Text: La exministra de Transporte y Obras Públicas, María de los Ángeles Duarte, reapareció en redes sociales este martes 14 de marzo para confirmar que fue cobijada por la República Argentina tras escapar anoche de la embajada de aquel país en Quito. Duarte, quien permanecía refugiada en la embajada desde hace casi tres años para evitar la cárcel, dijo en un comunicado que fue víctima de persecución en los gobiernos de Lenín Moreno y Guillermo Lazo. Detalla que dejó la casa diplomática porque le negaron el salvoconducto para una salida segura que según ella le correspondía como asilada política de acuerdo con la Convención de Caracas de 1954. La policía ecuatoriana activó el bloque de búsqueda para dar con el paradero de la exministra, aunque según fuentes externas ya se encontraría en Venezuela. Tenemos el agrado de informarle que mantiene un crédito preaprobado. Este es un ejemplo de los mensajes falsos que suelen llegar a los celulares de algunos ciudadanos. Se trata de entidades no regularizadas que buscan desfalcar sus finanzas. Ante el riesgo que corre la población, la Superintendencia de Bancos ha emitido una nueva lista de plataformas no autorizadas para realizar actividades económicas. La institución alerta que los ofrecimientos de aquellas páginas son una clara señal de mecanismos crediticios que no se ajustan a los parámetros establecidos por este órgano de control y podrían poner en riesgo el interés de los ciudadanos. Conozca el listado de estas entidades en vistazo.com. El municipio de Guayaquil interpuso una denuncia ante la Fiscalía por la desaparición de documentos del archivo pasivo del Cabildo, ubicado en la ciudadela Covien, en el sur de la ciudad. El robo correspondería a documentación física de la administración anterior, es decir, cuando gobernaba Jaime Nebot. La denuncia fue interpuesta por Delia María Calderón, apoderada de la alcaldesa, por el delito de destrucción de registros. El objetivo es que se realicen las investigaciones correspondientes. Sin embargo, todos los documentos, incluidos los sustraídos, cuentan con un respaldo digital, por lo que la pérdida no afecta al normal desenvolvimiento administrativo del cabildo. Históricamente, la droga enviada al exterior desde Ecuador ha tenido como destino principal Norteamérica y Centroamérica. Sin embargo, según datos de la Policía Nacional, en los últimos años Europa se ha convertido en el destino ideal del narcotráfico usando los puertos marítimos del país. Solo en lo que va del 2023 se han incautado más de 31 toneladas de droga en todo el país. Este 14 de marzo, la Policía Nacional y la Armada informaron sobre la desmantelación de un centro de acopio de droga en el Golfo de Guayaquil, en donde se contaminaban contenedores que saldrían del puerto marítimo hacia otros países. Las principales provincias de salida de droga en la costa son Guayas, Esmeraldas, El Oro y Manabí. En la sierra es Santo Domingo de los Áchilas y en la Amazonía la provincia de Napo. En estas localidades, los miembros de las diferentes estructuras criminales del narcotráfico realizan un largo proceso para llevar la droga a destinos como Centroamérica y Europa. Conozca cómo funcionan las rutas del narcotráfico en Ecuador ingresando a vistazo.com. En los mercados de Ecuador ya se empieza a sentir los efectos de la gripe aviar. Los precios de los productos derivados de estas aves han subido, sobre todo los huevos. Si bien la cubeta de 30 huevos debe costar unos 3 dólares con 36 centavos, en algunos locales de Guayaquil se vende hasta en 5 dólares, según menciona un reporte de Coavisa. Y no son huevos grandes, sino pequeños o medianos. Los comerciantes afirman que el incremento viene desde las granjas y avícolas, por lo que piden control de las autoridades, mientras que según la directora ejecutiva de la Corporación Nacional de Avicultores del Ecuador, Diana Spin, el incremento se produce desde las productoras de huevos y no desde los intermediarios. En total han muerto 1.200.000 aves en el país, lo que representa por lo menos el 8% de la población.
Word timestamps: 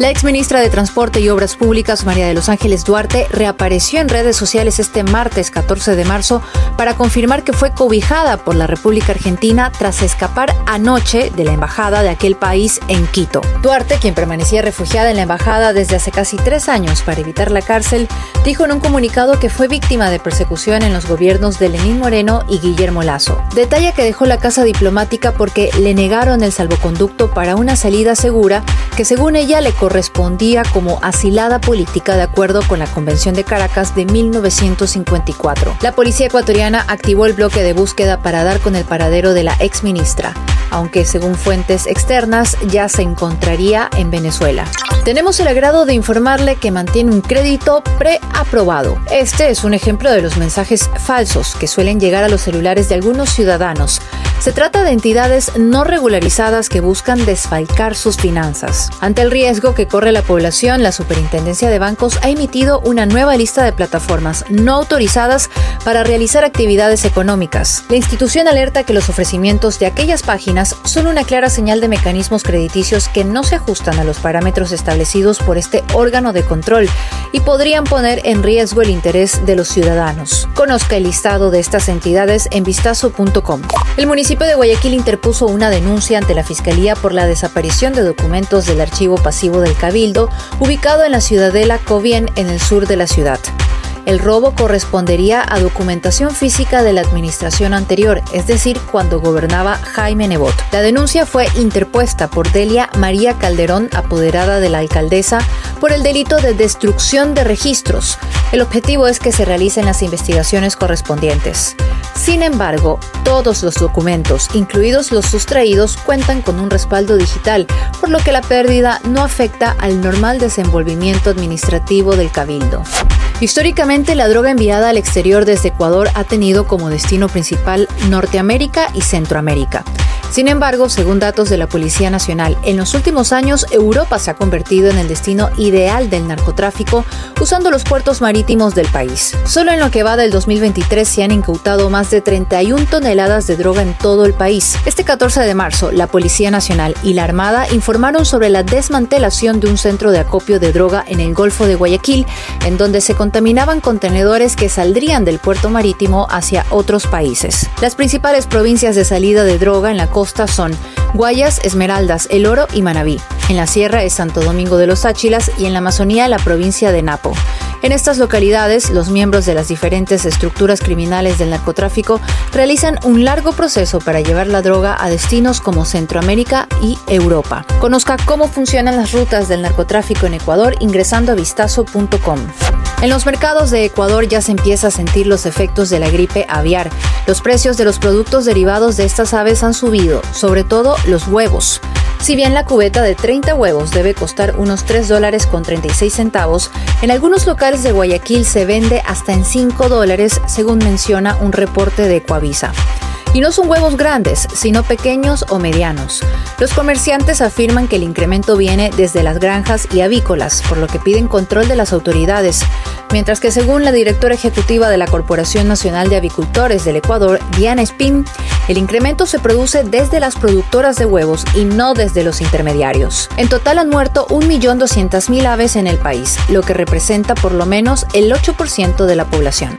La 0.00 0.08
exministra 0.08 0.60
de 0.60 0.70
Transporte 0.70 1.20
y 1.20 1.28
Obras 1.28 1.56
Públicas, 1.56 2.06
María 2.06 2.26
de 2.26 2.32
los 2.32 2.48
Ángeles 2.48 2.86
Duarte, 2.86 3.26
reapareció 3.30 4.00
en 4.00 4.08
redes 4.08 4.34
sociales 4.34 4.78
este 4.78 5.02
martes 5.02 5.50
14 5.50 5.94
de 5.94 6.06
marzo 6.06 6.40
para 6.78 6.96
confirmar 6.96 7.44
que 7.44 7.52
fue 7.52 7.74
cobijada 7.74 8.38
por 8.38 8.54
la 8.54 8.66
República 8.66 9.12
Argentina 9.12 9.70
tras 9.78 10.00
escapar 10.00 10.56
anoche 10.66 11.30
de 11.36 11.44
la 11.44 11.52
embajada 11.52 12.02
de 12.02 12.08
aquel 12.08 12.34
país 12.34 12.80
en 12.88 13.06
Quito. 13.08 13.42
Duarte, 13.60 13.98
quien 14.00 14.14
permanecía 14.14 14.62
refugiada 14.62 15.10
en 15.10 15.16
la 15.16 15.22
embajada 15.24 15.74
desde 15.74 15.96
hace 15.96 16.10
casi 16.10 16.38
tres 16.38 16.70
años 16.70 17.02
para 17.02 17.20
evitar 17.20 17.50
la 17.50 17.60
cárcel, 17.60 18.08
dijo 18.42 18.64
en 18.64 18.72
un 18.72 18.80
comunicado 18.80 19.38
que 19.38 19.50
fue 19.50 19.68
víctima 19.68 20.08
de 20.08 20.18
persecución 20.18 20.80
en 20.80 20.94
los 20.94 21.06
gobiernos 21.06 21.58
de 21.58 21.68
Lenín 21.68 21.98
Moreno 21.98 22.46
y 22.48 22.58
Guillermo 22.58 23.02
Lazo. 23.02 23.38
Detalla 23.54 23.92
que 23.92 24.04
dejó 24.04 24.24
la 24.24 24.38
casa 24.38 24.64
diplomática 24.64 25.32
porque 25.32 25.68
le 25.78 25.92
negaron 25.92 26.42
el 26.42 26.52
salvoconducto 26.52 27.34
para 27.34 27.54
una 27.56 27.76
salida 27.76 28.16
segura 28.16 28.64
que 29.00 29.06
según 29.06 29.34
ella 29.34 29.62
le 29.62 29.72
correspondía 29.72 30.62
como 30.74 30.98
asilada 31.00 31.58
política 31.58 32.16
de 32.16 32.22
acuerdo 32.22 32.60
con 32.68 32.80
la 32.80 32.86
Convención 32.86 33.34
de 33.34 33.44
Caracas 33.44 33.94
de 33.94 34.04
1954. 34.04 35.78
La 35.80 35.92
policía 35.92 36.26
ecuatoriana 36.26 36.84
activó 36.86 37.24
el 37.24 37.32
bloque 37.32 37.62
de 37.62 37.72
búsqueda 37.72 38.22
para 38.22 38.44
dar 38.44 38.60
con 38.60 38.76
el 38.76 38.84
paradero 38.84 39.32
de 39.32 39.42
la 39.42 39.54
exministra, 39.58 40.34
aunque 40.68 41.06
según 41.06 41.34
fuentes 41.34 41.86
externas 41.86 42.58
ya 42.68 42.90
se 42.90 43.00
encontraría 43.00 43.88
en 43.96 44.10
Venezuela. 44.10 44.66
Tenemos 45.02 45.40
el 45.40 45.48
agrado 45.48 45.86
de 45.86 45.94
informarle 45.94 46.56
que 46.56 46.70
mantiene 46.70 47.10
un 47.10 47.22
crédito 47.22 47.82
preaprobado. 47.98 48.98
Este 49.10 49.48
es 49.48 49.64
un 49.64 49.72
ejemplo 49.72 50.12
de 50.12 50.20
los 50.20 50.36
mensajes 50.36 50.90
falsos 50.98 51.56
que 51.58 51.68
suelen 51.68 52.00
llegar 52.00 52.22
a 52.22 52.28
los 52.28 52.42
celulares 52.42 52.90
de 52.90 52.96
algunos 52.96 53.30
ciudadanos. 53.30 54.02
Se 54.40 54.52
trata 54.52 54.84
de 54.84 54.92
entidades 54.92 55.58
no 55.58 55.84
regularizadas 55.84 56.70
que 56.70 56.80
buscan 56.80 57.26
desfalcar 57.26 57.94
sus 57.94 58.16
finanzas. 58.16 58.88
Ante 59.02 59.20
el 59.20 59.30
riesgo 59.30 59.74
que 59.74 59.86
corre 59.86 60.12
la 60.12 60.22
población, 60.22 60.82
la 60.82 60.92
Superintendencia 60.92 61.68
de 61.68 61.78
Bancos 61.78 62.18
ha 62.22 62.30
emitido 62.30 62.80
una 62.80 63.04
nueva 63.04 63.36
lista 63.36 63.62
de 63.62 63.74
plataformas 63.74 64.46
no 64.48 64.76
autorizadas 64.76 65.50
para 65.84 66.04
realizar 66.04 66.42
actividades 66.42 67.04
económicas. 67.04 67.84
La 67.90 67.96
institución 67.96 68.48
alerta 68.48 68.84
que 68.84 68.94
los 68.94 69.10
ofrecimientos 69.10 69.78
de 69.78 69.84
aquellas 69.84 70.22
páginas 70.22 70.74
son 70.84 71.06
una 71.06 71.24
clara 71.24 71.50
señal 71.50 71.82
de 71.82 71.88
mecanismos 71.88 72.42
crediticios 72.42 73.08
que 73.08 73.24
no 73.24 73.44
se 73.44 73.56
ajustan 73.56 73.98
a 73.98 74.04
los 74.04 74.20
parámetros 74.20 74.72
establecidos 74.72 75.38
por 75.38 75.58
este 75.58 75.84
órgano 75.92 76.32
de 76.32 76.44
control 76.44 76.88
y 77.32 77.40
podrían 77.40 77.84
poner 77.84 78.20
en 78.24 78.42
riesgo 78.42 78.82
el 78.82 78.90
interés 78.90 79.44
de 79.46 79.56
los 79.56 79.68
ciudadanos. 79.68 80.48
Conozca 80.54 80.96
el 80.96 81.04
listado 81.04 81.50
de 81.50 81.60
estas 81.60 81.88
entidades 81.88 82.48
en 82.50 82.64
vistazo.com. 82.64 83.62
El 83.96 84.06
municipio 84.06 84.46
de 84.46 84.54
Guayaquil 84.54 84.94
interpuso 84.94 85.46
una 85.46 85.70
denuncia 85.70 86.18
ante 86.18 86.34
la 86.34 86.44
Fiscalía 86.44 86.94
por 86.94 87.12
la 87.12 87.26
desaparición 87.26 87.92
de 87.92 88.02
documentos 88.02 88.66
del 88.66 88.80
archivo 88.80 89.16
pasivo 89.16 89.60
del 89.60 89.76
Cabildo, 89.76 90.28
ubicado 90.58 91.04
en 91.04 91.12
la 91.12 91.20
ciudadela 91.20 91.78
Covien, 91.78 92.30
en 92.36 92.48
el 92.48 92.60
sur 92.60 92.86
de 92.86 92.96
la 92.96 93.06
ciudad. 93.06 93.40
El 94.10 94.18
robo 94.18 94.56
correspondería 94.56 95.44
a 95.48 95.60
documentación 95.60 96.32
física 96.32 96.82
de 96.82 96.92
la 96.92 97.00
administración 97.00 97.72
anterior, 97.72 98.22
es 98.32 98.48
decir, 98.48 98.76
cuando 98.90 99.20
gobernaba 99.20 99.76
Jaime 99.76 100.26
Nebot. 100.26 100.52
La 100.72 100.82
denuncia 100.82 101.26
fue 101.26 101.46
interpuesta 101.54 102.28
por 102.28 102.50
Delia 102.50 102.90
María 102.98 103.38
Calderón, 103.38 103.88
apoderada 103.92 104.58
de 104.58 104.68
la 104.68 104.78
alcaldesa, 104.78 105.38
por 105.78 105.92
el 105.92 106.02
delito 106.02 106.38
de 106.38 106.54
destrucción 106.54 107.34
de 107.34 107.44
registros. 107.44 108.18
El 108.50 108.62
objetivo 108.62 109.06
es 109.06 109.20
que 109.20 109.30
se 109.30 109.44
realicen 109.44 109.86
las 109.86 110.02
investigaciones 110.02 110.74
correspondientes. 110.74 111.76
Sin 112.16 112.42
embargo, 112.42 112.98
todos 113.22 113.62
los 113.62 113.76
documentos, 113.76 114.48
incluidos 114.54 115.12
los 115.12 115.26
sustraídos, 115.26 115.96
cuentan 115.96 116.42
con 116.42 116.58
un 116.58 116.68
respaldo 116.68 117.16
digital, 117.16 117.68
por 118.00 118.08
lo 118.08 118.18
que 118.18 118.32
la 118.32 118.42
pérdida 118.42 119.00
no 119.04 119.22
afecta 119.22 119.76
al 119.78 120.00
normal 120.00 120.40
desenvolvimiento 120.40 121.30
administrativo 121.30 122.16
del 122.16 122.32
cabildo. 122.32 122.82
Históricamente, 123.40 124.14
la 124.14 124.28
droga 124.28 124.50
enviada 124.50 124.90
al 124.90 124.98
exterior 124.98 125.46
desde 125.46 125.68
Ecuador 125.68 126.08
ha 126.14 126.24
tenido 126.24 126.66
como 126.66 126.90
destino 126.90 127.26
principal 127.26 127.88
Norteamérica 128.10 128.90
y 128.94 129.00
Centroamérica. 129.00 129.82
Sin 130.30 130.46
embargo, 130.46 130.88
según 130.88 131.18
datos 131.18 131.50
de 131.50 131.56
la 131.56 131.68
Policía 131.68 132.08
Nacional, 132.08 132.56
en 132.62 132.76
los 132.76 132.94
últimos 132.94 133.32
años 133.32 133.66
Europa 133.72 134.20
se 134.20 134.30
ha 134.30 134.36
convertido 134.36 134.88
en 134.88 134.96
el 134.96 135.08
destino 135.08 135.50
ideal 135.56 136.08
del 136.08 136.28
narcotráfico 136.28 137.04
usando 137.40 137.72
los 137.72 137.82
puertos 137.82 138.20
marítimos 138.20 138.76
del 138.76 138.86
país. 138.86 139.36
Solo 139.44 139.72
en 139.72 139.80
lo 139.80 139.90
que 139.90 140.04
va 140.04 140.16
del 140.16 140.30
2023 140.30 141.08
se 141.08 141.24
han 141.24 141.32
incautado 141.32 141.90
más 141.90 142.10
de 142.10 142.20
31 142.20 142.86
toneladas 142.86 143.48
de 143.48 143.56
droga 143.56 143.82
en 143.82 143.98
todo 143.98 144.24
el 144.24 144.32
país. 144.32 144.76
Este 144.86 145.02
14 145.02 145.40
de 145.40 145.54
marzo, 145.56 145.90
la 145.90 146.06
Policía 146.06 146.52
Nacional 146.52 146.94
y 147.02 147.14
la 147.14 147.24
Armada 147.24 147.66
informaron 147.72 148.24
sobre 148.24 148.50
la 148.50 148.62
desmantelación 148.62 149.58
de 149.58 149.68
un 149.68 149.78
centro 149.78 150.12
de 150.12 150.20
acopio 150.20 150.60
de 150.60 150.72
droga 150.72 151.04
en 151.08 151.18
el 151.18 151.34
Golfo 151.34 151.66
de 151.66 151.74
Guayaquil, 151.74 152.24
en 152.64 152.78
donde 152.78 153.00
se 153.00 153.16
contaminaban 153.16 153.80
contenedores 153.80 154.54
que 154.54 154.68
saldrían 154.68 155.24
del 155.24 155.40
puerto 155.40 155.70
marítimo 155.70 156.28
hacia 156.30 156.64
otros 156.70 157.08
países. 157.08 157.68
Las 157.82 157.96
principales 157.96 158.46
provincias 158.46 158.94
de 158.94 159.04
salida 159.04 159.42
de 159.42 159.58
droga 159.58 159.90
en 159.90 159.96
la 159.96 160.06
costa 160.06 160.19
son 160.28 160.76
Guayas, 161.14 161.60
Esmeraldas, 161.64 162.28
El 162.30 162.46
Oro 162.46 162.66
y 162.72 162.82
Manabí. 162.82 163.20
En 163.48 163.56
la 163.56 163.66
sierra 163.66 164.04
es 164.04 164.12
Santo 164.12 164.42
Domingo 164.42 164.76
de 164.76 164.86
los 164.86 165.04
Áchilas 165.04 165.50
y 165.58 165.64
en 165.64 165.72
la 165.72 165.78
Amazonía 165.80 166.28
la 166.28 166.38
provincia 166.38 166.92
de 166.92 167.02
Napo. 167.02 167.32
En 167.82 167.92
estas 167.92 168.18
localidades, 168.18 168.90
los 168.90 169.08
miembros 169.08 169.46
de 169.46 169.54
las 169.54 169.68
diferentes 169.68 170.26
estructuras 170.26 170.80
criminales 170.80 171.38
del 171.38 171.50
narcotráfico 171.50 172.20
realizan 172.52 172.98
un 173.04 173.24
largo 173.24 173.52
proceso 173.52 174.00
para 174.00 174.20
llevar 174.20 174.46
la 174.46 174.60
droga 174.60 174.96
a 175.02 175.08
destinos 175.08 175.60
como 175.60 175.86
Centroamérica 175.86 176.68
y 176.82 176.98
Europa. 177.08 177.64
Conozca 177.80 178.18
cómo 178.26 178.48
funcionan 178.48 178.98
las 178.98 179.12
rutas 179.12 179.48
del 179.48 179.62
narcotráfico 179.62 180.26
en 180.26 180.34
Ecuador 180.34 180.76
ingresando 180.80 181.32
a 181.32 181.34
vistazo.com. 181.34 182.38
En 183.02 183.08
los 183.08 183.24
mercados 183.24 183.70
de 183.70 183.86
Ecuador 183.86 184.28
ya 184.28 184.42
se 184.42 184.52
empieza 184.52 184.88
a 184.88 184.90
sentir 184.90 185.26
los 185.26 185.46
efectos 185.46 185.88
de 185.88 186.00
la 186.00 186.10
gripe 186.10 186.44
aviar. 186.50 186.90
Los 187.30 187.42
precios 187.42 187.76
de 187.76 187.84
los 187.84 188.00
productos 188.00 188.44
derivados 188.44 188.96
de 188.96 189.04
estas 189.04 189.34
aves 189.34 189.62
han 189.62 189.72
subido, 189.72 190.20
sobre 190.32 190.64
todo 190.64 190.96
los 191.06 191.28
huevos. 191.28 191.80
Si 192.20 192.34
bien 192.34 192.54
la 192.54 192.64
cubeta 192.64 193.02
de 193.02 193.14
30 193.14 193.54
huevos 193.54 193.92
debe 193.92 194.14
costar 194.14 194.58
unos 194.58 194.82
3 194.82 195.06
dólares 195.06 195.46
con 195.46 195.62
36 195.62 196.12
centavos, 196.12 196.72
en 197.02 197.12
algunos 197.12 197.46
locales 197.46 197.84
de 197.84 197.92
Guayaquil 197.92 198.44
se 198.44 198.64
vende 198.64 199.00
hasta 199.06 199.32
en 199.32 199.44
5 199.44 199.88
dólares, 199.88 200.40
según 200.48 200.78
menciona 200.78 201.36
un 201.36 201.52
reporte 201.52 202.08
de 202.08 202.20
Coavisa. 202.20 202.72
Y 203.32 203.40
no 203.40 203.52
son 203.52 203.70
huevos 203.70 203.96
grandes, 203.96 204.48
sino 204.52 204.82
pequeños 204.82 205.44
o 205.50 205.58
medianos. 205.58 206.22
Los 206.58 206.74
comerciantes 206.74 207.40
afirman 207.40 207.86
que 207.86 207.96
el 207.96 208.02
incremento 208.02 208.56
viene 208.56 208.90
desde 208.96 209.22
las 209.22 209.38
granjas 209.38 209.86
y 209.92 210.00
avícolas, 210.00 210.62
por 210.68 210.78
lo 210.78 210.88
que 210.88 210.98
piden 210.98 211.28
control 211.28 211.68
de 211.68 211.76
las 211.76 211.92
autoridades, 211.92 212.62
mientras 213.12 213.38
que 213.38 213.52
según 213.52 213.84
la 213.84 213.92
directora 213.92 214.34
ejecutiva 214.34 214.88
de 214.88 214.96
la 214.96 215.06
Corporación 215.06 215.68
Nacional 215.68 216.08
de 216.08 216.16
Avicultores 216.16 216.84
del 216.84 216.96
Ecuador, 216.96 217.38
Diana 217.56 217.82
Spin, 217.82 218.24
el 218.68 218.78
incremento 218.78 219.26
se 219.26 219.38
produce 219.38 219.84
desde 219.84 220.20
las 220.20 220.34
productoras 220.34 220.96
de 220.96 221.06
huevos 221.06 221.44
y 221.54 221.64
no 221.64 221.94
desde 221.94 222.24
los 222.24 222.40
intermediarios. 222.40 223.28
En 223.36 223.48
total 223.48 223.78
han 223.78 223.90
muerto 223.90 224.26
1.200.000 224.28 225.46
aves 225.46 225.76
en 225.76 225.86
el 225.86 225.98
país, 225.98 226.36
lo 226.48 226.62
que 226.62 226.74
representa 226.74 227.34
por 227.34 227.52
lo 227.52 227.64
menos 227.64 228.06
el 228.12 228.32
8% 228.32 229.06
de 229.06 229.16
la 229.16 229.24
población. 229.24 229.78